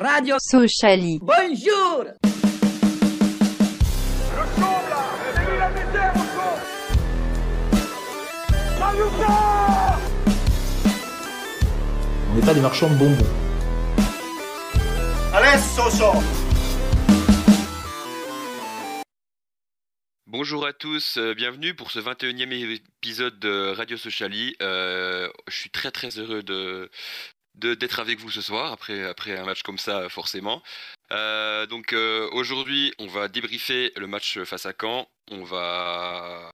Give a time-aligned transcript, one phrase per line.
[0.00, 1.18] Radio Sociali.
[1.20, 2.04] Bonjour
[12.30, 13.26] On n'est pas des marchands de bonbons.
[20.26, 24.56] Bonjour à tous, euh, bienvenue pour ce 21e épisode de Radio Sociali.
[24.62, 26.90] Euh, je suis très très heureux de-
[27.54, 30.62] d'être avec vous ce soir après, après un match comme ça forcément.
[31.12, 35.08] Euh, donc euh, aujourd'hui on va débriefer le match face à Caen.
[35.30, 36.50] On va,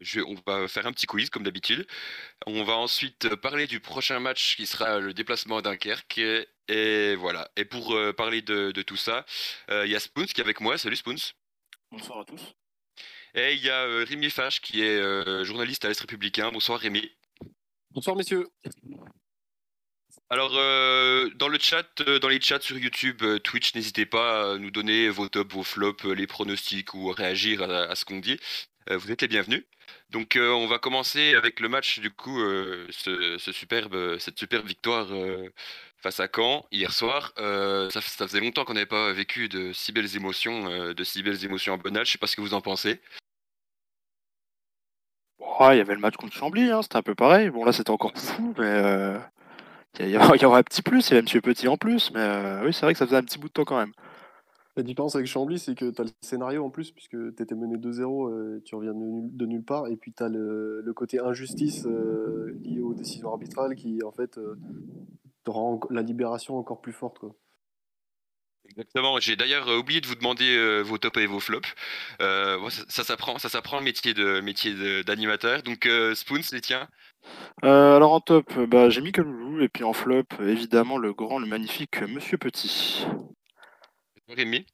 [0.00, 1.86] je, on va faire un petit quiz comme d'habitude.
[2.46, 6.18] On va ensuite parler du prochain match qui sera le déplacement à Dunkerque.
[6.18, 7.50] Et, et voilà.
[7.56, 9.24] Et pour euh, parler de, de tout ça,
[9.70, 10.78] euh, il y a Spoons qui est avec moi.
[10.78, 11.32] Salut Spoons.
[11.90, 12.54] Bonsoir à tous.
[13.34, 16.50] Et il y a euh, Rémi Fache qui est euh, journaliste à l'Est républicain.
[16.50, 17.10] Bonsoir Rémi.
[17.90, 18.48] Bonsoir messieurs.
[20.28, 24.54] Alors euh, dans le chat, euh, dans les chats sur YouTube, euh, Twitch, n'hésitez pas
[24.54, 28.40] à nous donner vos tops, vos flops, les pronostics ou réagir à, ce qu'on dit.
[28.90, 29.64] Vous êtes les bienvenus.
[30.10, 32.38] Donc on va commencer avec le match du coup,
[32.90, 35.08] ce, superbe, cette superbe victoire
[35.98, 37.32] face à Caen hier soir.
[37.36, 41.74] Ça, faisait longtemps qu'on n'avait pas vécu de si belles émotions, de si belles émotions
[41.74, 42.06] en âge.
[42.06, 43.00] Je sais pas ce que vous en pensez.
[45.38, 47.50] Ouais, il y avait le match contre Chambly, hein, c'était un peu pareil.
[47.50, 49.18] Bon là c'était encore fou, mais
[50.00, 51.76] il y, a- il y aura un petit plus, il y avait Monsieur Petit en
[51.76, 53.78] plus, mais euh, oui c'est vrai que ça faisait un petit bout de temps quand
[53.78, 53.92] même.
[54.76, 57.54] La différence avec Chambly, c'est que tu as le scénario en plus, puisque tu étais
[57.54, 60.82] mené 2-0, euh, tu reviens de, nul- de nulle part, et puis tu as le,
[60.82, 64.58] le côté injustice euh, lié aux décisions arbitrales qui, en fait, euh,
[65.44, 67.18] te rend la libération encore plus forte.
[67.18, 67.34] Quoi.
[68.68, 69.18] Exactement.
[69.20, 71.68] J'ai d'ailleurs oublié de vous demander euh, vos tops et vos flops.
[72.20, 75.62] Euh, ça, ça s'apprend, ça s'apprend le métier de métier d'animateur.
[75.62, 76.88] Donc euh, Spoons, les tiens.
[77.64, 81.38] Euh, alors en top, bah, j'ai mis Kaloulou, et puis en flop, évidemment le grand,
[81.38, 83.06] le magnifique Monsieur Petit.
[84.28, 84.66] Rémi.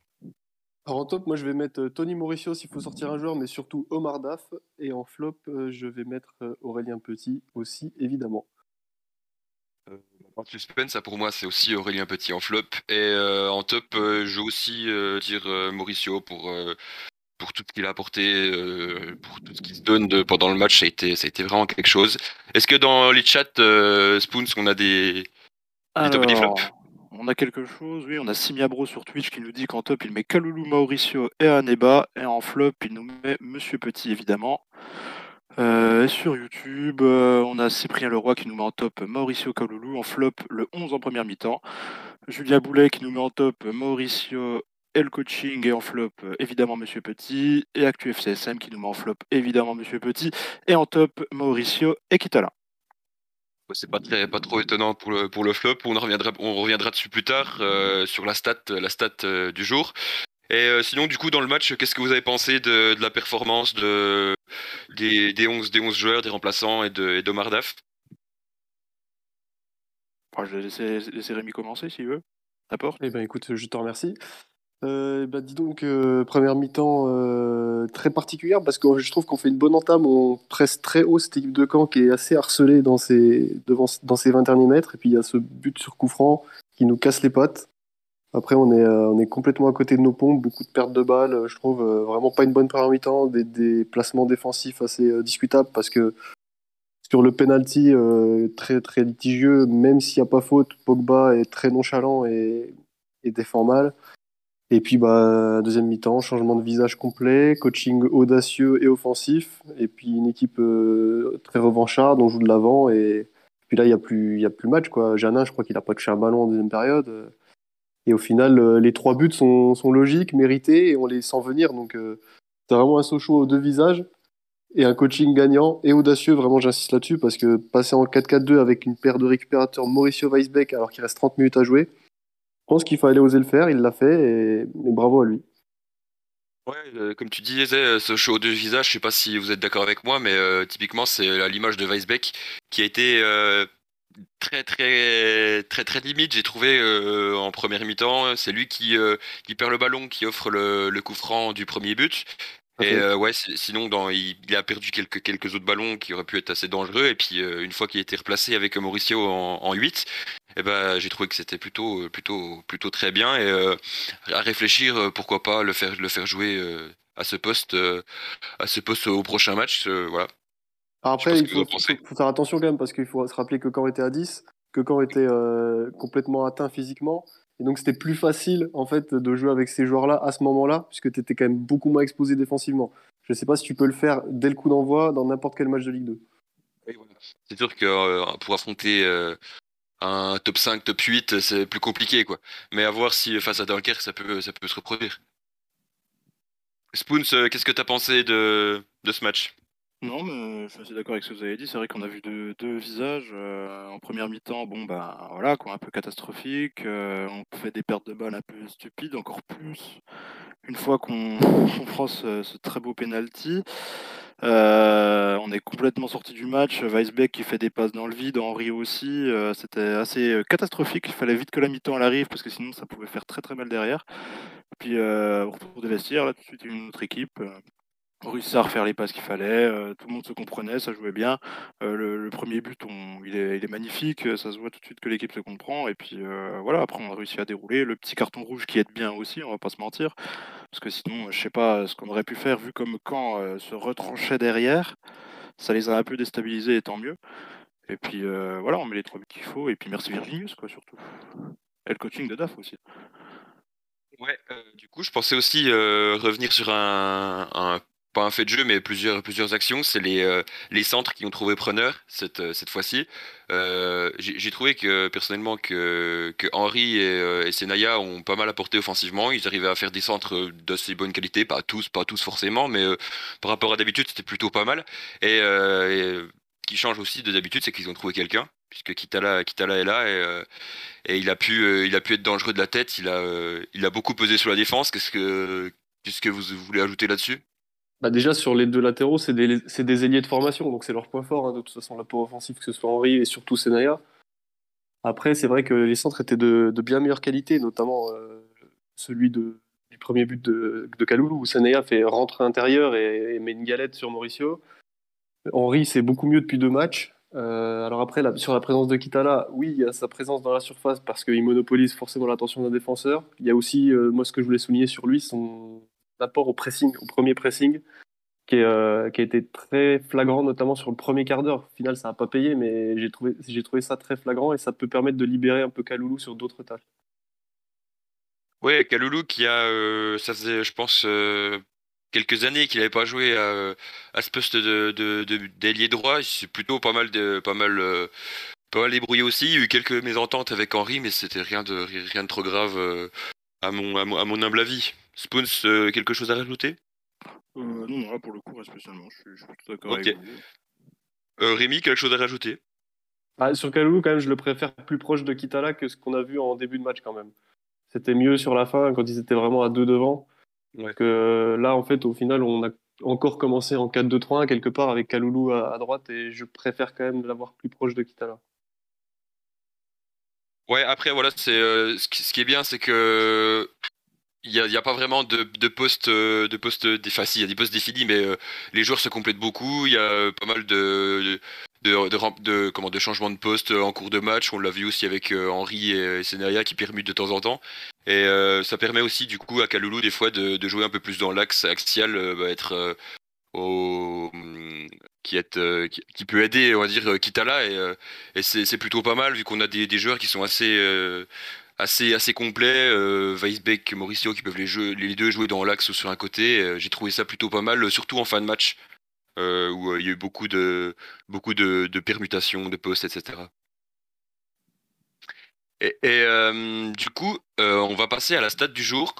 [0.86, 3.36] Alors en top, moi je vais mettre euh, Tony Mauricio s'il faut sortir un joueur,
[3.36, 7.92] mais surtout Omar Daf, et en flop, euh, je vais mettre euh, Aurélien Petit aussi,
[7.98, 8.46] évidemment.
[10.36, 12.62] En suspense, ça pour moi, c'est aussi Aurélien Petit en flop.
[12.88, 16.74] Et euh, en top, euh, je vais aussi euh, dire euh, Mauricio pour euh,
[17.42, 18.22] pour tout ce qu'il a apporté,
[18.52, 20.78] euh, pour tout ce qu'il se donne de- pendant le match.
[20.78, 22.16] Ça a été ça a été vraiment quelque chose.
[22.54, 25.24] Est-ce que dans les chats, euh, Spoons, on a des
[25.98, 26.70] et des flops?
[27.10, 30.04] on a quelque chose, oui, on a Simiabro sur Twitch qui nous dit qu'en top
[30.04, 34.60] il met Kaloulou, Mauricio et Aneba, et en flop il nous met Monsieur Petit évidemment.
[35.58, 39.98] Euh, et sur YouTube, on a Cyprien Leroy qui nous met en top Mauricio Kaloulou,
[39.98, 41.60] en flop le 11 en première mi-temps.
[42.28, 44.62] Julien Boulet qui nous met en top Mauricio
[44.94, 47.64] et le coaching, et en flop euh, évidemment Monsieur Petit.
[47.74, 50.30] Et Actu FCSM qui nous met en flop évidemment Monsieur Petit,
[50.66, 52.52] et en top Mauricio et Kitala.
[53.74, 55.76] C'est pas très, pas trop étonnant pour le, pour le flop.
[55.84, 59.64] On reviendra, on reviendra dessus plus tard euh, sur la stat, la stat euh, du
[59.64, 59.92] jour.
[60.50, 63.00] Et euh, sinon, du coup, dans le match, qu'est-ce que vous avez pensé de, de
[63.00, 64.36] la performance de,
[64.96, 67.74] des, des, 11, des 11 joueurs, des remplaçants et de et d'Omar Daf?
[70.34, 72.20] Enfin, je vais laisser, laisser Rémi commencer s'il veut.
[72.70, 72.98] N'importe.
[73.02, 74.14] Eh ben écoute, je te remercie.
[74.84, 79.36] Euh, bah, dis donc, euh, première mi-temps euh, très particulière parce que je trouve qu'on
[79.36, 82.34] fait une bonne entame, on presse très haut cette équipe de Caen qui est assez
[82.34, 85.36] harcelée dans ses, devant, dans ses 20 derniers mètres et puis il y a ce
[85.36, 86.42] but sur coup franc
[86.74, 87.68] qui nous casse les pattes.
[88.34, 91.54] Après, on est, complètement à côté de nos pompes, beaucoup de pertes de balles, je
[91.56, 96.14] trouve vraiment pas une bonne première mi-temps, des, placements défensifs assez discutables parce que
[97.10, 97.92] sur le penalty
[98.56, 102.74] très très litigieux, même s'il n'y a pas faute, Pogba est très nonchalant et,
[103.22, 103.92] et défend mal.
[104.72, 110.08] Et puis, bah, deuxième mi-temps, changement de visage complet, coaching audacieux et offensif, et puis
[110.08, 113.28] une équipe euh, très revancharde, on joue de l'avant, et
[113.68, 114.88] puis là, il n'y a, plus- y a plus match.
[114.88, 115.18] Quoi.
[115.18, 117.34] Janin, je crois qu'il n'a pas touché un ballon en deuxième période.
[118.06, 121.74] Et au final, euh, les trois buts sont, logiques, mérités, et on les sent venir.
[121.74, 122.18] Donc, euh,
[122.66, 124.06] c'est vraiment un Sochaux aux deux visages,
[124.74, 126.32] et un coaching gagnant et audacieux.
[126.32, 130.72] Vraiment, j'insiste là-dessus, parce que passer en 4-4-2 avec une paire de récupérateurs Mauricio Weisbeck,
[130.72, 131.90] alors qu'il reste 30 minutes à jouer,
[132.72, 135.42] pense qu'il fallait oser le faire, il l'a fait, et, bravo à lui.
[136.96, 139.60] Euh, comme tu disais, euh, ce show de visage, je sais pas si vous êtes
[139.60, 142.32] d'accord avec moi, mais euh, typiquement, c'est l'image de Weisbeck
[142.70, 143.22] qui a été
[144.40, 146.80] très très très très limite, j'ai trouvé
[147.34, 148.36] en première mi-temps.
[148.36, 148.96] C'est lui qui,
[149.44, 152.24] qui perd le ballon, qui offre le coup franc du premier but.
[152.82, 156.14] Et euh, ouais, si- sinon, dans, il, il a perdu quelques, quelques autres ballons qui
[156.14, 157.06] auraient pu être assez dangereux.
[157.06, 160.04] Et puis, euh, une fois qu'il a été replacé avec Mauricio en, en 8,
[160.56, 163.36] eh ben, j'ai trouvé que c'était plutôt, plutôt, plutôt très bien.
[163.36, 163.74] Et euh,
[164.26, 166.60] à réfléchir, pourquoi pas le faire, le faire jouer
[167.16, 167.76] à ce poste,
[168.58, 169.86] à ce poste au prochain match.
[169.86, 170.28] voilà.
[171.02, 171.64] Alors après, il faut,
[172.16, 174.82] faire attention quand même parce qu'il faut se rappeler que Caen était à 10, que
[174.86, 177.24] Caen était euh, complètement atteint physiquement
[177.60, 180.86] Et donc c'était plus facile en fait de jouer avec ces joueurs-là à ce moment-là,
[180.88, 182.92] puisque tu étais quand même beaucoup moins exposé défensivement.
[183.22, 185.56] Je ne sais pas si tu peux le faire dès le coup d'envoi dans n'importe
[185.56, 186.20] quel match de Ligue 2.
[187.48, 189.36] C'est sûr que euh, pour affronter euh,
[190.00, 192.38] un top 5, top 8, c'est plus compliqué quoi.
[192.72, 195.20] Mais à voir si face à Dunkerque ça peut, ça peut se reproduire.
[196.94, 199.54] Spoons, euh, qu'est-ce que tu as pensé de, de ce match?
[200.02, 201.66] Non, mais je suis assez d'accord avec ce que vous avez dit.
[201.66, 203.32] C'est vrai qu'on a vu deux, visages.
[203.32, 206.82] en première mi-temps, bon, bah voilà, quoi, un peu catastrophique.
[206.84, 210.00] on fait des pertes de balles un peu stupides, encore plus
[210.68, 211.38] une fois qu'on
[211.86, 213.62] prend ce, très beau penalty.
[214.42, 216.82] on est complètement sorti du match.
[216.82, 219.28] Weisbeck qui fait des passes dans le vide, Henri aussi.
[219.54, 221.06] C'était assez catastrophique.
[221.08, 223.54] Il fallait vite que la mi-temps arrive parce que sinon ça pouvait faire très très
[223.54, 224.04] mal derrière.
[224.78, 227.40] Puis au retour des vestiaires, là tout de suite une autre équipe
[228.24, 231.38] à refaire les passes qu'il fallait, euh, tout le monde se comprenait, ça jouait bien.
[231.82, 232.80] Euh, le, premier but,
[233.24, 235.88] il, est, magnifique, ça se voit tout de suite que l'équipe se comprend.
[235.88, 237.84] Et puis euh, voilà, après on a réussi à dérouler.
[237.84, 240.14] Le petit carton rouge qui aide bien aussi, on va pas se mentir.
[240.70, 243.74] Parce que sinon, je sais pas ce qu'on aurait pu faire vu comme quand se
[243.74, 244.96] retranchait derrière.
[245.58, 247.16] Ça les a un peu déstabilisés et tant mieux.
[247.88, 249.68] Et puis voilà, on met les trois buts qu'il faut.
[249.68, 250.96] Et puis merci Virginius, quoi, surtout.
[251.86, 252.76] Et le coaching de DAF aussi.
[254.18, 254.38] Ouais,
[254.74, 257.80] du coup, je pensais aussi revenir sur un
[258.12, 259.82] pas un fait de jeu, mais plusieurs, plusieurs actions.
[259.82, 263.06] C'est les, euh, les centres qui ont trouvé preneur cette, euh, cette fois-ci.
[263.50, 268.78] Euh, j'ai trouvé que personnellement que, que Henry et, et, Senaya ont pas mal apporté
[268.78, 269.32] offensivement.
[269.32, 272.84] Ils arrivaient à faire des centres d'assez bonne qualité, pas tous, pas tous forcément, mais
[273.40, 274.84] par rapport à d'habitude, c'était plutôt pas mal.
[275.22, 279.76] Et, ce qui change aussi de d'habitude, c'est qu'ils ont trouvé quelqu'un, puisque Kitala, Kitala
[279.78, 280.42] est là et,
[281.12, 282.98] et il, a pu, il a pu être dangereux de la tête.
[282.98, 283.22] Il a,
[283.74, 284.90] il a beaucoup pesé sur la défense.
[284.90, 285.72] Qu'est-ce que,
[286.04, 287.42] qu'est-ce que vous voulez ajouter là-dessus?
[288.02, 291.06] Bah déjà, sur les deux latéraux, c'est des, des, ailiers de formation, donc c'est leur
[291.06, 294.00] point fort, hein, de toute façon, l'apport offensif, que ce soit Henri et surtout Senaya.
[295.04, 298.40] Après, c'est vrai que les centres étaient de, bien meilleure qualité, notamment euh,
[298.96, 299.60] celui de,
[299.90, 303.94] du premier but de, de Kaloulou, où Senaya fait rentrer intérieur et, met une galette
[303.94, 304.60] sur Mauricio.
[305.52, 307.14] Henri, c'est beaucoup mieux depuis deux matchs.
[307.36, 310.52] Euh, alors après, sur la présence de Kitala, oui, il y a sa présence dans
[310.52, 313.22] la surface parce qu'il monopolise forcément l'attention d'un défenseur.
[313.38, 315.82] Il y a aussi, euh, moi, ce que je voulais souligner sur lui, son,
[316.22, 317.80] rapport au pressing, au premier pressing,
[318.46, 321.68] qui, euh, qui, a été très flagrant, notamment sur le premier quart d'heure.
[321.72, 324.58] Au final, ça n'a pas payé, mais j'ai trouvé, j'ai trouvé ça très flagrant et
[324.58, 326.86] ça peut permettre de libérer un peu Kaloulou sur d'autres tâches.
[328.62, 331.58] Oui, Kaloulou qui a, euh, ça faisait, je pense, euh,
[332.12, 333.74] quelques années qu'il n'avait pas joué à,
[334.14, 335.24] à ce poste de,
[335.58, 336.22] d'ailier droit.
[336.22, 337.80] C'est plutôt pas mal de, pas mal,
[338.70, 339.46] pas mal débrouillé aussi.
[339.46, 341.74] Il y a eu quelques mésententes avec Henri, mais c'était rien de,
[342.12, 343.10] rien de trop grave
[343.62, 344.94] à mon, à mon humble avis.
[345.14, 346.76] Spoons, euh, quelque chose à rajouter?
[347.56, 350.22] Euh, Non, non, là pour le coup, spécialement, je suis, tout d'accord avec vous.
[351.40, 352.62] Euh, Rémi, quelque chose à rajouter?
[353.38, 356.14] Ah, Sur Kalou, quand même, je le préfère plus proche de Kitala que ce qu'on
[356.14, 357.32] a vu en début de match quand même.
[357.88, 360.28] C'était mieux sur la fin quand ils étaient vraiment à deux devant.
[360.96, 362.70] Que là, en fait, au final, on a
[363.02, 367.26] encore commencé en 4-2-3-1 quelque part avec Kaloulou à, droite et je préfère quand même
[367.26, 368.38] l'avoir plus proche de Kitala.
[370.68, 373.68] Ouais, après, voilà, c'est ce, qui est bien, c'est que
[374.44, 377.46] il n'y a, pas vraiment de, de postes euh, de postes enfin, il y a
[377.46, 378.36] des postes définis mais euh,
[378.72, 379.86] les joueurs se complètent beaucoup.
[379.86, 381.40] Il y a euh, pas mal de
[381.82, 384.52] de, de, de, comment, de changements de poste en cours de match.
[384.52, 387.60] On l'a vu aussi avec Henri et, Senaria qui permutent de temps en temps.
[388.06, 388.24] Et
[388.64, 391.32] ça permet aussi du coup à Kaloulou des fois de, jouer un peu plus dans
[391.32, 392.96] l'axe axial bah, être
[393.52, 394.30] au
[395.24, 395.58] qui, est,
[396.14, 397.66] qui, peut aider on va dire Kitala.
[397.66, 397.94] Et,
[398.36, 401.26] et c'est plutôt pas mal vu qu'on a des, des, joueurs qui sont assez
[401.78, 402.90] assez, assez complet.
[402.90, 406.60] Euh, Weisbeck, Mauricio qui peuvent les, deux jouer dans l'axe ou sur un côté.
[406.60, 408.76] Euh, j'ai trouvé ça plutôt pas mal, surtout en fin de match,
[409.38, 410.96] euh, où il y a eu beaucoup de,
[411.28, 413.38] beaucoup de, permutations, de postes, etc.
[415.80, 416.24] Et,
[416.96, 419.14] du coup, on va passer à la stat du jour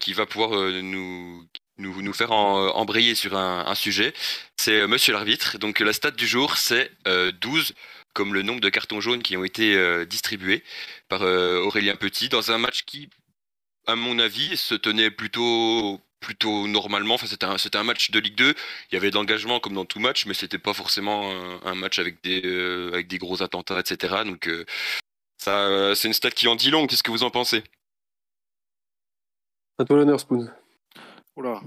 [0.00, 1.44] qui va pouvoir nous,
[1.78, 4.12] nous, nous, faire embrayer sur un, un sujet.
[4.56, 5.58] C'est Monsieur l'arbitre.
[5.58, 6.92] Donc la stat du jour, c'est
[7.40, 7.74] 12
[8.12, 10.62] comme le nombre de cartons jaunes qui ont été euh, distribués
[11.08, 13.08] par euh, Aurélien Petit dans un match qui,
[13.86, 17.14] à mon avis, se tenait plutôt plutôt normalement.
[17.14, 18.54] Enfin, c'était un, c'était un match de Ligue 2.
[18.90, 21.30] Il y avait de l'engagement comme dans tout match, mais c'était pas forcément
[21.64, 24.24] un, match avec des, euh, avec des gros attentats, etc.
[24.26, 24.50] Donc,
[25.38, 26.86] ça, c'est une stat qui en dit long.
[26.86, 27.64] Qu'est-ce que vous en pensez?
[29.78, 30.50] À toi l'honneur, Spoon.
[31.36, 31.62] Oula,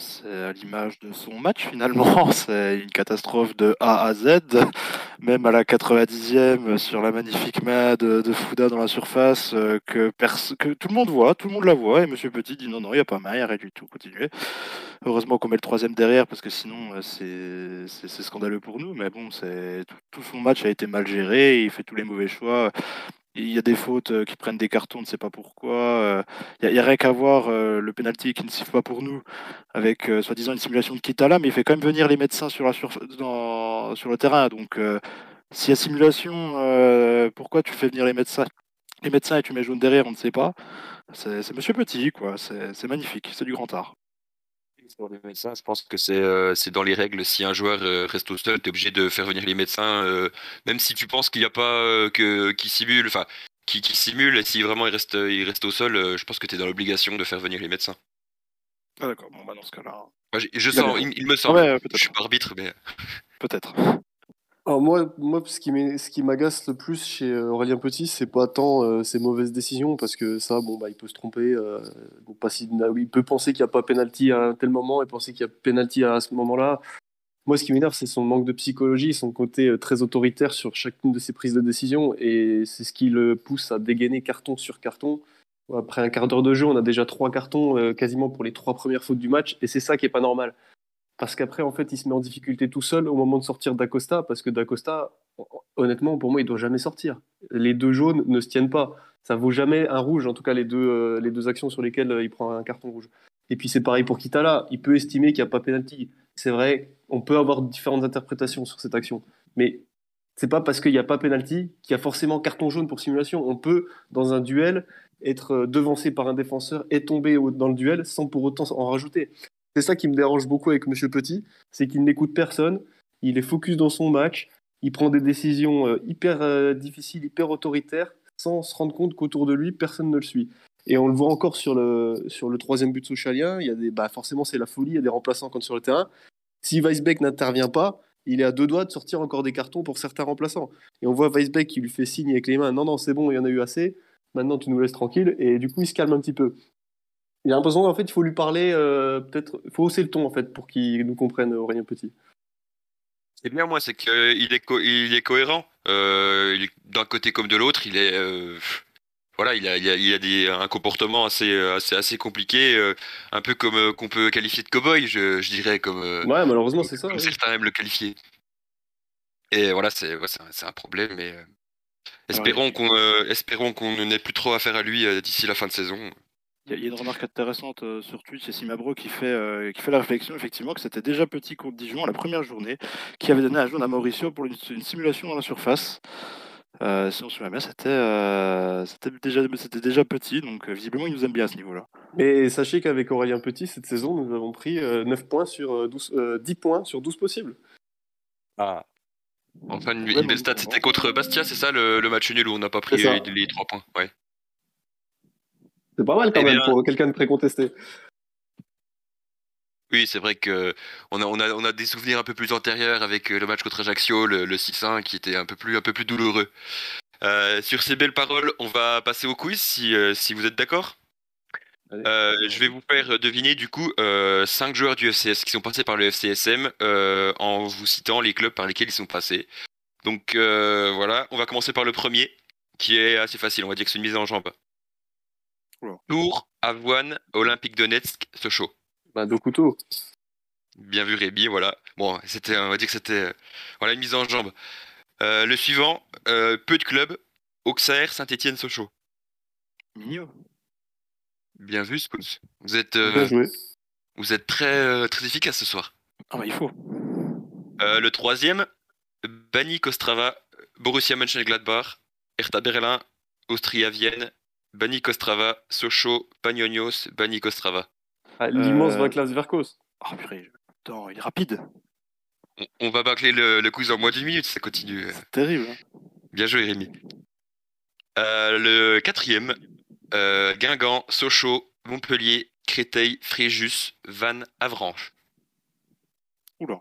[0.00, 2.30] c'est à l'image de son match finalement.
[2.32, 4.40] C'est une catastrophe de A à Z.
[5.20, 10.10] Même à la 90e, sur la magnifique main de, Fouda dans la surface, euh, que,
[10.74, 12.02] tout le monde voit, tout le monde la voit.
[12.02, 13.56] Et Monsieur Petit dit non, non, il n'y a pas main, il n'y a rien
[13.56, 14.28] du tout, continuez.
[15.04, 18.94] Heureusement qu'on met le troisième derrière, parce que sinon, euh, c'est scandaleux pour nous.
[18.94, 19.28] Mais bon,
[20.10, 22.70] tout son match a été mal géré, il fait tous les mauvais choix
[23.36, 26.24] il y a des fautes euh, qui prennent des cartons, on ne sait pas pourquoi.
[26.62, 29.22] Il n'y a, rien qu'à voir le penalty qui ne siffle pas pour nous,
[29.74, 32.64] avec soi-disant une simulation de Kitala, mais il fait quand même venir les médecins sur
[32.66, 34.48] le terrain.
[34.48, 34.78] Donc,
[35.50, 38.46] s'il y a simulation, pourquoi tu fais venir les médecins,
[39.02, 40.52] les médecins et tu mets jaune derrière, on ne sait pas.
[41.12, 42.36] C'est Monsieur Petit, quoi.
[42.38, 43.94] C'est magnifique, c'est du grand art.
[45.10, 47.24] Les médecins, je pense que c'est dans les règles.
[47.24, 50.30] Si un joueur reste au sol, tu es obligé de faire venir les médecins,
[50.66, 53.26] même si tu penses qu'il n'y a pas que qui simule, enfin
[53.66, 56.46] qui, qui, simule, et si vraiment il reste, il reste au sol, je pense que
[56.46, 57.96] tu es dans l'obligation de faire venir les médecins.
[59.00, 60.06] Ah d'accord, bon bah dans ce cas-là.
[60.32, 61.78] je, sens, il, me semble.
[61.92, 62.72] je suis pas arbitre, mais.
[63.40, 63.74] Peut-être.
[64.68, 68.82] Alors moi, moi, ce qui m'agace le plus chez euh, Aurélien Petit, c'est pas tant
[68.82, 71.54] euh, ses mauvaises décisions, parce que ça, bon, bah, il peut se tromper.
[71.54, 71.78] Euh,
[72.40, 75.06] pas si, il peut penser qu'il n'y a pas penalty à un tel moment et
[75.06, 76.80] penser qu'il y a penalty à ce moment-là.
[77.46, 81.12] Moi, ce qui m'énerve, c'est son manque de psychologie, son côté très autoritaire sur chacune
[81.12, 84.80] de ses prises de décision, et c'est ce qui le pousse à dégainer carton sur
[84.80, 85.20] carton.
[85.72, 88.74] Après un quart d'heure de jeu, on a déjà trois cartons quasiment pour les trois
[88.74, 90.54] premières fautes du match, et c'est ça qui est pas normal.
[91.18, 93.74] Parce qu'après, en fait, il se met en difficulté tout seul au moment de sortir
[93.74, 95.10] d'Acosta, parce que d'Acosta,
[95.76, 97.18] honnêtement, pour moi, il doit jamais sortir.
[97.50, 98.94] Les deux jaunes ne se tiennent pas.
[99.22, 101.82] Ça vaut jamais un rouge, en tout cas les deux, euh, les deux actions sur
[101.82, 103.08] lesquelles euh, il prend un carton rouge.
[103.50, 104.66] Et puis c'est pareil pour Kitala.
[104.70, 106.10] Il peut estimer qu'il n'y a pas pénalty.
[106.36, 109.22] C'est vrai, on peut avoir différentes interprétations sur cette action.
[109.56, 109.80] Mais
[110.36, 113.00] c'est pas parce qu'il n'y a pas pénalty qu'il y a forcément carton jaune pour
[113.00, 113.48] simulation.
[113.48, 114.86] On peut, dans un duel,
[115.24, 118.90] être euh, devancé par un défenseur et tomber dans le duel sans pour autant en
[118.90, 119.30] rajouter.
[119.76, 122.80] C'est ça qui me dérange beaucoup avec Monsieur Petit, c'est qu'il n'écoute personne,
[123.20, 124.48] il est focus dans son match,
[124.80, 129.44] il prend des décisions euh, hyper euh, difficiles, hyper autoritaires, sans se rendre compte qu'autour
[129.44, 130.48] de lui, personne ne le suit.
[130.86, 133.74] Et on le voit encore sur le, sur le troisième but socialien, il y a
[133.74, 136.08] des, bah forcément c'est la folie, il y a des remplaçants quand sur le terrain.
[136.62, 139.98] Si Weisbeck n'intervient pas, il est à deux doigts de sortir encore des cartons pour
[139.98, 140.70] certains remplaçants.
[141.02, 143.30] Et on voit Weisbeck qui lui fait signe avec les mains, non, non, c'est bon,
[143.30, 143.94] il y en a eu assez,
[144.34, 146.54] maintenant tu nous laisses tranquille, et du coup il se calme un petit peu
[147.46, 150.10] il a l'impression qu'en fait, il faut lui parler, euh, peut-être, il faut hausser le
[150.10, 152.12] ton en fait pour qu'il nous comprenne, Aurélien Petit.
[153.40, 155.64] C'est bien, moi, c'est qu'il est, il est cohérent.
[155.86, 158.14] Euh, d'un côté comme de l'autre, il est.
[158.14, 158.58] Euh,
[159.36, 162.94] voilà, il a, il a, des, un comportement assez, assez, assez compliqué,
[163.30, 165.78] un peu comme qu'on peut qualifier de cow-boy, je, je, dirais.
[165.78, 167.16] Comme, ouais, malheureusement, c'est ça.
[167.18, 168.16] certains aiment le qualifier.
[169.52, 171.36] Et voilà, c'est ouais, un, un, problème, mais
[172.28, 172.92] espérons qu'on
[173.26, 176.10] espérons qu'on n'ait plus trop affaire à lui d'ici la fin de saison.
[176.68, 179.80] Il y, a une remarque intéressante euh, sur Twitch, c'est Simabro qui fait, euh, qui
[179.82, 182.76] fait la réflexion effectivement que c'était déjà petit contre Dijon à la première journée,
[183.20, 186.00] qui avait donné un jaune à Mauricio pour une, simulation dans la surface.
[186.82, 189.46] Euh, si on se souvient bien, c'était déjà,
[189.80, 191.86] déjà petit, donc visiblement il nous aime bien à ce niveau-là.
[192.16, 196.54] Mais sachez qu'avec Aurélien Petit, cette saison, nous avons pris 9 points sur 12, 10
[196.56, 197.56] points sur 12 possibles.
[198.58, 198.84] Ah.
[199.68, 202.70] Enfin, une, belle stat, c'était contre Bastia, c'est ça le, match nul où on n'a
[202.70, 204.10] pas pris les, les 3 points ouais.
[205.96, 207.72] C'est pas mal quand eh même pour quelqu'un de précontesté.
[209.92, 210.74] Oui, c'est vrai que
[211.12, 213.46] on a, on, a, on a des souvenirs un peu plus antérieurs avec euh, le
[213.46, 216.50] match contre Ajaccio, le, 6-1, qui était un peu plus, un peu plus douloureux.
[217.22, 220.56] Euh, sur ces belles paroles, on va passer au quiz si, euh, si vous êtes
[220.56, 220.96] d'accord.
[221.92, 225.96] je vais vous faire deviner du coup 5 joueurs du FCS qui sont passés par
[225.96, 226.72] le FCSM
[227.38, 229.46] en vous citant les clubs par lesquels ils sont passés.
[230.04, 232.36] Donc voilà, on va commencer par le premier
[232.78, 234.50] qui est assez facile, on va dire que c'est une mise en jambe.
[236.08, 238.72] Tour, Avoine, Olympique Donetsk, Sochaux.
[239.14, 239.76] Bah, deux couteaux.
[240.76, 241.76] Bien vu, Rébi, voilà.
[241.96, 243.32] Bon, c'était, on va dire que c'était euh,
[243.80, 244.52] voilà, une mise en jambe.
[245.22, 247.16] Euh, le suivant, euh, peu de clubs,
[247.64, 248.90] Auxerre, Saint-Etienne, Sochaux.
[249.96, 250.30] Mignon.
[251.58, 252.38] Bien vu, Spoons.
[252.60, 252.98] Vous êtes,
[254.16, 255.94] vous êtes très, très efficace ce soir.
[256.28, 256.70] Ah bah il faut.
[257.80, 258.66] le troisième,
[259.24, 260.36] Bani Kostrava,
[260.78, 261.98] Borussia Mönchengladbach,
[262.36, 263.00] Hertha Berlin,
[263.48, 264.30] Austria Vienne,
[264.76, 267.88] Bani Kostrava, Sochaux, Pagnonios, Bani Kostrava.
[268.38, 268.98] Ah, L'immense euh...
[268.98, 269.78] Vaclav Verkos.
[270.04, 271.60] Oh purée, Attends, il est rapide.
[272.80, 275.06] On, va bâcler le, le, quiz en moins d'une minute, ça continue.
[275.12, 275.66] C'est terrible.
[275.68, 275.98] Hein.
[276.32, 276.90] Bien joué, Rémi.
[278.18, 279.54] Euh, le quatrième,
[280.14, 285.14] euh, Guingamp, Sochaux, Montpellier, Créteil, Fréjus, Vannes, Avranches.
[286.60, 286.80] Oula.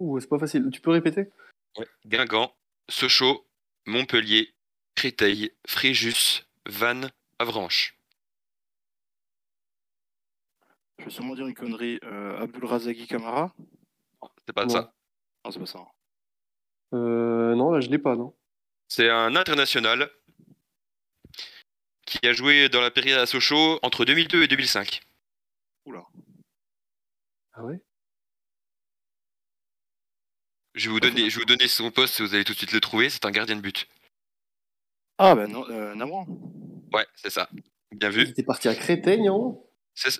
[0.00, 0.68] Ouh, c'est pas facile.
[0.72, 1.28] Tu peux répéter?
[1.76, 1.86] Ouais.
[2.06, 2.52] Guingamp,
[2.88, 3.46] Sochaux,
[3.86, 4.52] Montpellier,
[4.94, 7.00] Créteil, Fréjus, Van
[7.38, 7.96] Avranches.
[10.98, 11.98] Je vais sûrement dire une connerie.
[12.04, 13.54] Euh, Abdul Razagi Kamara
[14.46, 14.92] C'est pas ça.
[15.44, 15.86] Non, c'est pas ça.
[16.94, 18.34] Euh, non, là, je l'ai pas, non.
[18.88, 20.10] C'est un international
[22.06, 25.00] qui a joué dans la période à Sochaux entre 2002 et 2005.
[25.84, 26.06] Oula.
[27.52, 27.80] Ah ouais?
[30.74, 32.72] Je vais, vous donner, je vais vous donner son poste, vous allez tout de suite
[32.72, 33.10] le trouver.
[33.10, 33.88] C'est un gardien de but.
[35.18, 36.26] Ah, ben non, euh, Namran.
[36.92, 37.48] Ouais, c'est ça.
[37.92, 38.22] Bien Il vu.
[38.28, 39.62] était parti à Créteil, non?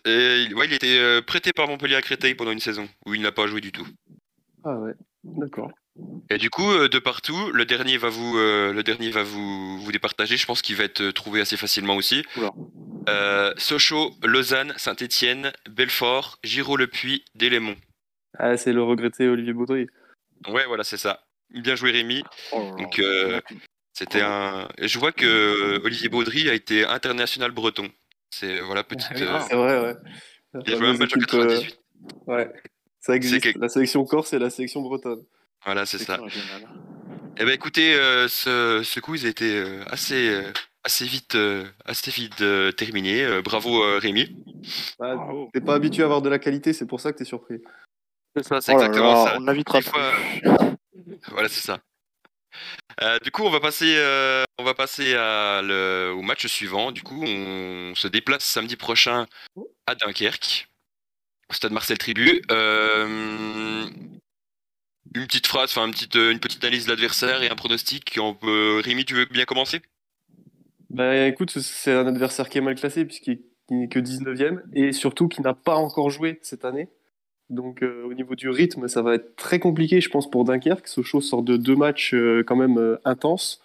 [0.06, 3.14] Et il- ouais, il était euh, prêté par Montpellier à Créteil pendant une saison où
[3.14, 3.86] il n'a pas joué du tout.
[4.64, 5.70] Ah ouais, d'accord.
[6.30, 9.78] Et du coup, euh, de partout, le dernier va vous, euh, le dernier va vous,
[9.80, 10.36] vous départager.
[10.36, 12.24] Je pense qu'il va être euh, trouvé assez facilement aussi.
[13.08, 17.76] Euh, Sochaux, Lausanne, Saint-Étienne, Belfort, Giraud-le-Puy, Délémont.
[18.38, 19.86] Ah, c'est le regretté Olivier Baudry.
[20.48, 21.24] Ouais, voilà, c'est ça.
[21.50, 22.22] Bien joué Rémi.
[22.52, 23.40] Oh Donc, euh,
[23.98, 24.68] C'était un.
[24.78, 27.88] et Je vois que Olivier Baudry a été international breton.
[28.30, 29.08] C'est voilà petite.
[29.12, 29.94] Ah euh, c'est vrai, ouais.
[30.66, 31.78] Il a joué un match en Équipe, euh, 98.
[32.26, 32.52] Ouais,
[33.00, 33.42] ça existe.
[33.42, 35.24] quelque- La sélection corse et la sélection bretonne.
[35.64, 36.20] Voilà, c'est ça.
[37.40, 40.42] Eh ben écoutez, euh, ce, ce quiz a été euh, assez, euh,
[40.84, 43.24] assez vite, euh, assez vite euh, terminé.
[43.24, 44.36] Euh, bravo euh, Rémi.
[44.98, 45.48] Bravo.
[45.52, 47.58] T'es pas habitué à avoir de la qualité, c'est pour ça que t'es surpris.
[48.36, 49.36] C'est ça, c'est Oh exactement là, ça.
[49.38, 50.12] On l'invitera Des fois.
[51.32, 51.80] Voilà, c'est ça.
[53.02, 54.44] Euh, du coup, on va passer, euh,
[56.12, 56.92] au match suivant.
[56.92, 59.26] Du coup, on se déplace samedi prochain
[59.86, 60.68] à Dunkerque,
[61.48, 62.42] au stade Marcel Tribu.
[62.50, 63.86] Euh,
[65.14, 68.18] une petite phrase, enfin une petite, analyse de l'adversaire et un pronostic.
[68.20, 68.36] On.
[68.42, 69.80] Rémi, tu veux bien commencer?
[70.90, 74.92] Bah écoute, c'est un adversaire qui est mal classé puisqu'il qui n'est que 19ème et
[74.92, 76.88] surtout qui n'a pas encore joué cette année.
[77.50, 80.86] Donc euh, au niveau du rythme, ça va être très compliqué, je pense, pour Dunkerque.
[80.86, 83.62] Sochaux sort de deux matchs euh, quand même euh, intenses.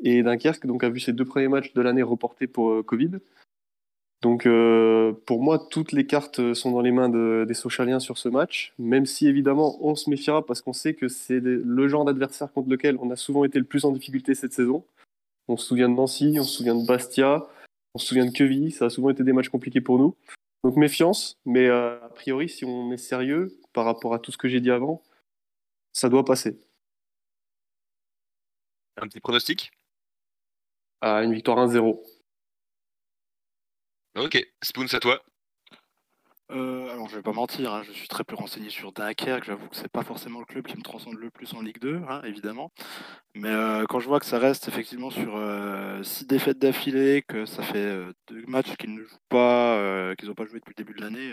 [0.00, 3.18] Et Dunkerque donc, a vu ses deux premiers matchs de l'année reportés pour Covid.
[4.22, 4.48] Donc
[5.26, 8.74] pour moi, toutes les cartes sont dans les mains de- des Sochaliens sur ce match,
[8.76, 12.68] même si évidemment on se méfiera parce qu'on sait que c'est le genre d'adversaire contre
[12.68, 14.84] lequel on a souvent été le plus en difficulté cette saison.
[15.46, 17.46] On se souvient de Nancy, on se souvient de Bastia,
[17.94, 20.16] on se souvient de Queville, ça a souvent été des matchs compliqués pour nous.
[20.64, 21.68] Donc méfiance, mais
[22.18, 25.02] priori, si on est sérieux par rapport à tout ce que j'ai dit avant,
[25.92, 26.60] ça doit passer.
[28.96, 29.70] Un petit pronostic?
[31.00, 32.02] À une victoire 1-0.
[34.16, 35.22] Ok, Spoons à toi.
[36.50, 39.44] Euh, alors, je vais pas mentir, hein, je suis très peu renseigné sur Dunkerque.
[39.44, 42.00] J'avoue que c'est pas forcément le club qui me transcende le plus en Ligue 2,
[42.08, 42.72] hein, évidemment.
[43.34, 47.44] Mais euh, quand je vois que ça reste effectivement sur euh, six défaites d'affilée, que
[47.44, 50.94] ça fait deux matchs qu'ils ne jouent pas, qu'ils n'ont pas joué depuis le début
[50.94, 51.32] de l'année,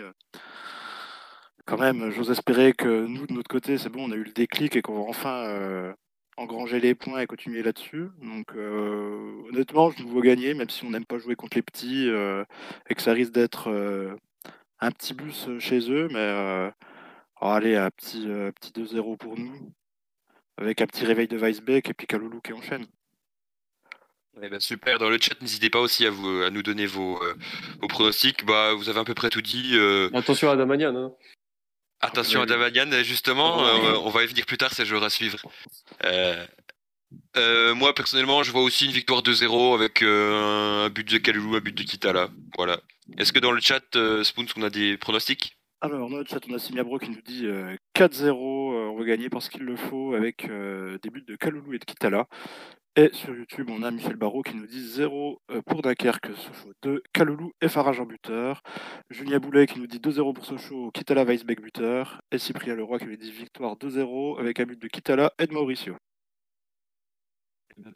[1.64, 4.32] quand même, j'ose espérer que nous, de notre côté, c'est bon, on a eu le
[4.32, 5.94] déclic et qu'on va enfin
[6.36, 8.08] engranger les points et continuer là-dessus.
[8.22, 12.08] Donc, honnêtement, je nous vois gagner, même si on n'aime pas jouer contre les petits
[12.08, 13.70] et que ça risque d'être
[14.80, 16.70] un petit bus chez eux, mais euh,
[17.40, 19.72] oh, allez, un petit, euh, petit 2-0 pour nous,
[20.58, 22.86] avec un petit réveil de Weisbeck et puis Kaloulou qui enchaîne.
[24.42, 27.22] Eh ben, super, dans le chat, n'hésitez pas aussi à, vous, à nous donner vos,
[27.22, 27.34] euh,
[27.80, 28.44] vos pronostics.
[28.44, 29.70] Bah, vous avez à peu près tout dit.
[29.74, 30.94] euh, Attention à Damanian.
[30.94, 31.12] Hein.
[32.00, 32.48] Attention à oui.
[32.50, 35.38] Davanian, justement, euh, on va y venir plus tard, c'est joueur à suivre.
[36.04, 36.46] Euh,
[37.38, 41.56] euh, moi, personnellement, je vois aussi une victoire 2-0 avec euh, un but de Kalulu,
[41.56, 42.28] un but de Kitala.
[42.58, 42.78] Voilà.
[43.18, 45.56] Est-ce que dans le chat, euh, Spoons, on a des pronostics?
[45.80, 49.04] Alors, dans le chat, on a Simiabro qui nous dit euh, 4-0, euh, on va
[49.04, 52.26] gagner parce qu'il le faut, avec euh, des buts de Kaloulou et de Kitala.
[52.98, 56.72] Et sur YouTube, on a Michel Barrault qui nous dit 0 euh, pour Dunkerque, Sochaux
[56.82, 58.62] 2, Kaloulou et Farage en buteur.
[59.10, 62.22] Julien Boulet qui nous dit 2-0 pour Sochaux, Kitala, Weisbeck buteur.
[62.32, 65.52] Et Cyprien Leroy qui nous dit victoire 2-0 avec un but de Kitala et de
[65.52, 65.94] Mauricio.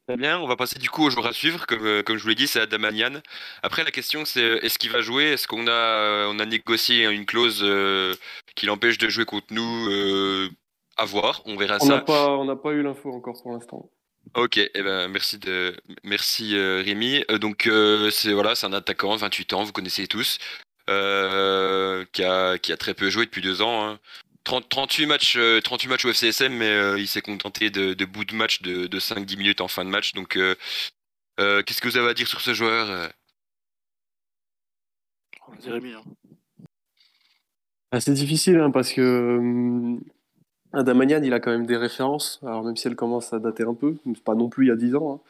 [0.07, 2.23] Très bien, on va passer du coup au joueur à suivre, comme, euh, comme je
[2.23, 3.23] vous l'ai dit, c'est Adamanian.
[3.63, 5.25] Après, la question c'est euh, est-ce qu'il va jouer?
[5.33, 8.15] Est-ce qu'on a, euh, on a négocié une clause euh,
[8.57, 10.51] qui l'empêche de jouer contre nous euh,
[10.99, 11.99] À voir, on verra On ça.
[12.01, 13.91] pas, on n'a pas eu l'info encore pour l'instant.
[14.35, 17.25] Ok, eh ben, merci, de, merci euh, Rémi.
[17.41, 17.69] Donc,
[18.11, 20.39] c'est voilà, c'est un attaquant, 28 ans, vous connaissez tous,
[20.87, 23.89] qui, a, qui a très peu joué depuis deux ans.
[23.89, 23.99] hein.
[24.45, 28.05] 30 38, matchs, euh, 38 matchs au FCSM, mais euh, il s'est contenté de, de
[28.05, 30.13] bouts de match de, de 5-10 minutes en fin de match.
[30.15, 30.55] Donc, euh,
[31.39, 33.09] euh, qu'est-ce que vous avez à dire sur ce joueur euh?
[35.61, 35.93] Dire Rémi.
[35.93, 36.03] Hein.
[37.93, 40.01] Ah, c'est difficile hein, parce que hum,
[40.73, 42.39] Adamanian, il a quand même des références.
[42.43, 44.77] Alors même si elle commence à dater un peu, pas non plus il y a
[44.77, 45.15] 10 ans.
[45.15, 45.21] hein.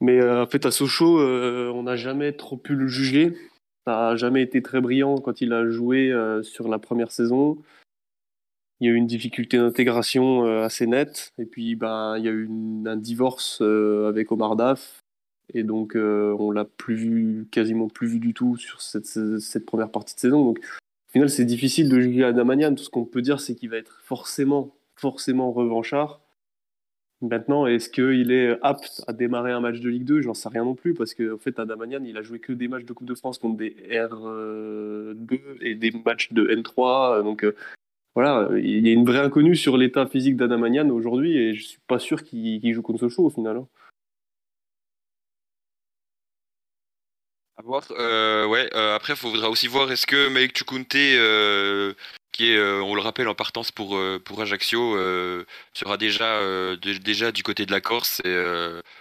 [0.00, 3.36] Mais euh, en fait, à Sochaux, euh, on n'a jamais trop pu le juger.
[3.86, 7.58] Ça n'a jamais été très brillant quand il a joué euh, sur la première saison.
[8.80, 11.32] Il y a eu une difficulté d'intégration euh, assez nette.
[11.38, 12.48] Et puis, ben, il y a eu
[12.86, 15.02] un divorce euh, avec Omar Daf.
[15.54, 19.64] Et donc, euh, on l'a plus vu, quasiment plus vu du tout sur cette, cette
[19.64, 20.44] première partie de saison.
[20.44, 22.74] Donc, au final, c'est difficile de juger Adamanian.
[22.74, 26.20] Tout ce qu'on peut dire, c'est qu'il va être forcément, forcément revanchard.
[27.22, 30.64] Maintenant, est-ce qu'il est apte à démarrer un match de Ligue 2 J'en sais rien
[30.64, 33.06] non plus, parce qu'en en fait, Adamanian, il a joué que des matchs de Coupe
[33.06, 37.22] de France contre des R2 et des matchs de N3.
[37.22, 37.54] Donc euh,
[38.16, 41.80] voilà, il y a une vraie inconnue sur l'état physique d'Adamanian aujourd'hui, et je suis
[41.86, 43.58] pas sûr qu'il joue contre Sochaux au final.
[43.58, 43.68] hein.
[47.58, 47.84] À voir.
[47.90, 48.74] ouais.
[48.94, 50.96] après, il faudra aussi voir est-ce que Mike Chukunte,
[52.32, 54.96] qui est, on le rappelle, en partance pour pour Ajaccio,
[55.74, 56.40] sera déjà
[56.80, 58.22] déjà du côté de la Corse.
[58.24, 58.28] Et,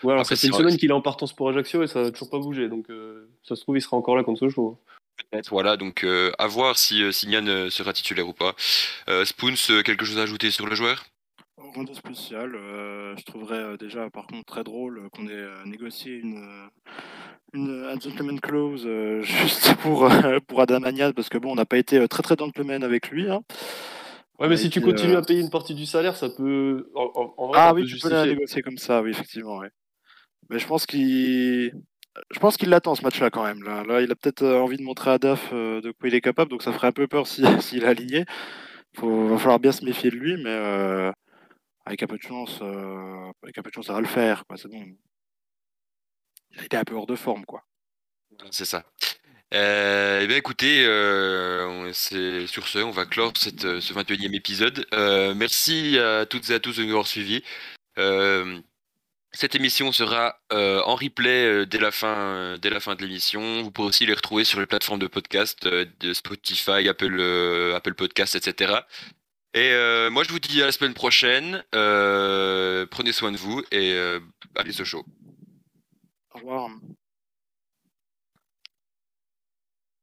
[0.03, 2.11] ouais, alors ça fait une semaine qu'il est en partance pour Ajaccio et ça n'a
[2.11, 2.67] toujours pas bougé.
[2.67, 2.87] Donc
[3.43, 4.77] ça se trouve, il sera encore là contre ce jour.
[5.17, 5.77] Peut-être, voilà.
[5.77, 6.05] Donc
[6.37, 8.55] à voir si Signan sera titulaire ou pas.
[9.23, 11.05] Spoons, quelque chose à ajouter sur le joueur?
[11.57, 12.51] Rien de spécial.
[12.53, 16.69] je trouverais déjà, par contre, très drôle qu'on ait négocié une
[17.55, 21.55] une, un gentleman clause euh, juste pour, euh, pour Adam Agnès, parce que bon, on
[21.55, 23.29] n'a pas été euh, très très gentleman avec lui.
[23.29, 23.41] Hein.
[24.37, 26.91] Ouais, mais si tu continues à payer une partie du salaire, ça peut.
[26.93, 29.59] En, vrai, ah oui, tu peux la négocier comme ça, oui, effectivement.
[29.59, 29.69] Ouais.
[30.49, 31.71] Mais je pense qu'il.
[32.31, 33.63] Je pense qu'il l'attend ce match-là quand même.
[33.63, 36.63] Là, il a peut-être envie de montrer à Daf de quoi il est capable, donc
[36.63, 38.25] ça ferait un peu peur s'il si, est aligné.
[39.01, 41.11] Il va falloir bien se méfier de lui, mais
[41.85, 42.61] avec un peu de chance,
[43.43, 44.43] avec un peu de chance, ça va le faire.
[44.55, 44.69] C'est
[46.57, 47.63] il était un peu hors de forme, quoi.
[48.51, 48.83] C'est ça.
[49.53, 54.85] Euh, eh bien, écoutez, euh, sur ce, on va clore cette, euh, ce 21e épisode.
[54.93, 57.43] Euh, merci à toutes et à tous de nous avoir suivis.
[59.35, 63.61] Cette émission sera en replay dès la fin, dès la fin de l'émission.
[63.61, 68.35] Vous pourrez aussi les retrouver sur les plateformes de podcast de Spotify, Apple, Apple Podcast,
[68.35, 68.73] etc.
[69.53, 69.71] Et
[70.09, 71.63] moi, je vous dis à la semaine prochaine.
[71.71, 73.97] prenez soin de vous et
[74.55, 75.05] allez ce show.
[76.33, 76.69] Au revoir.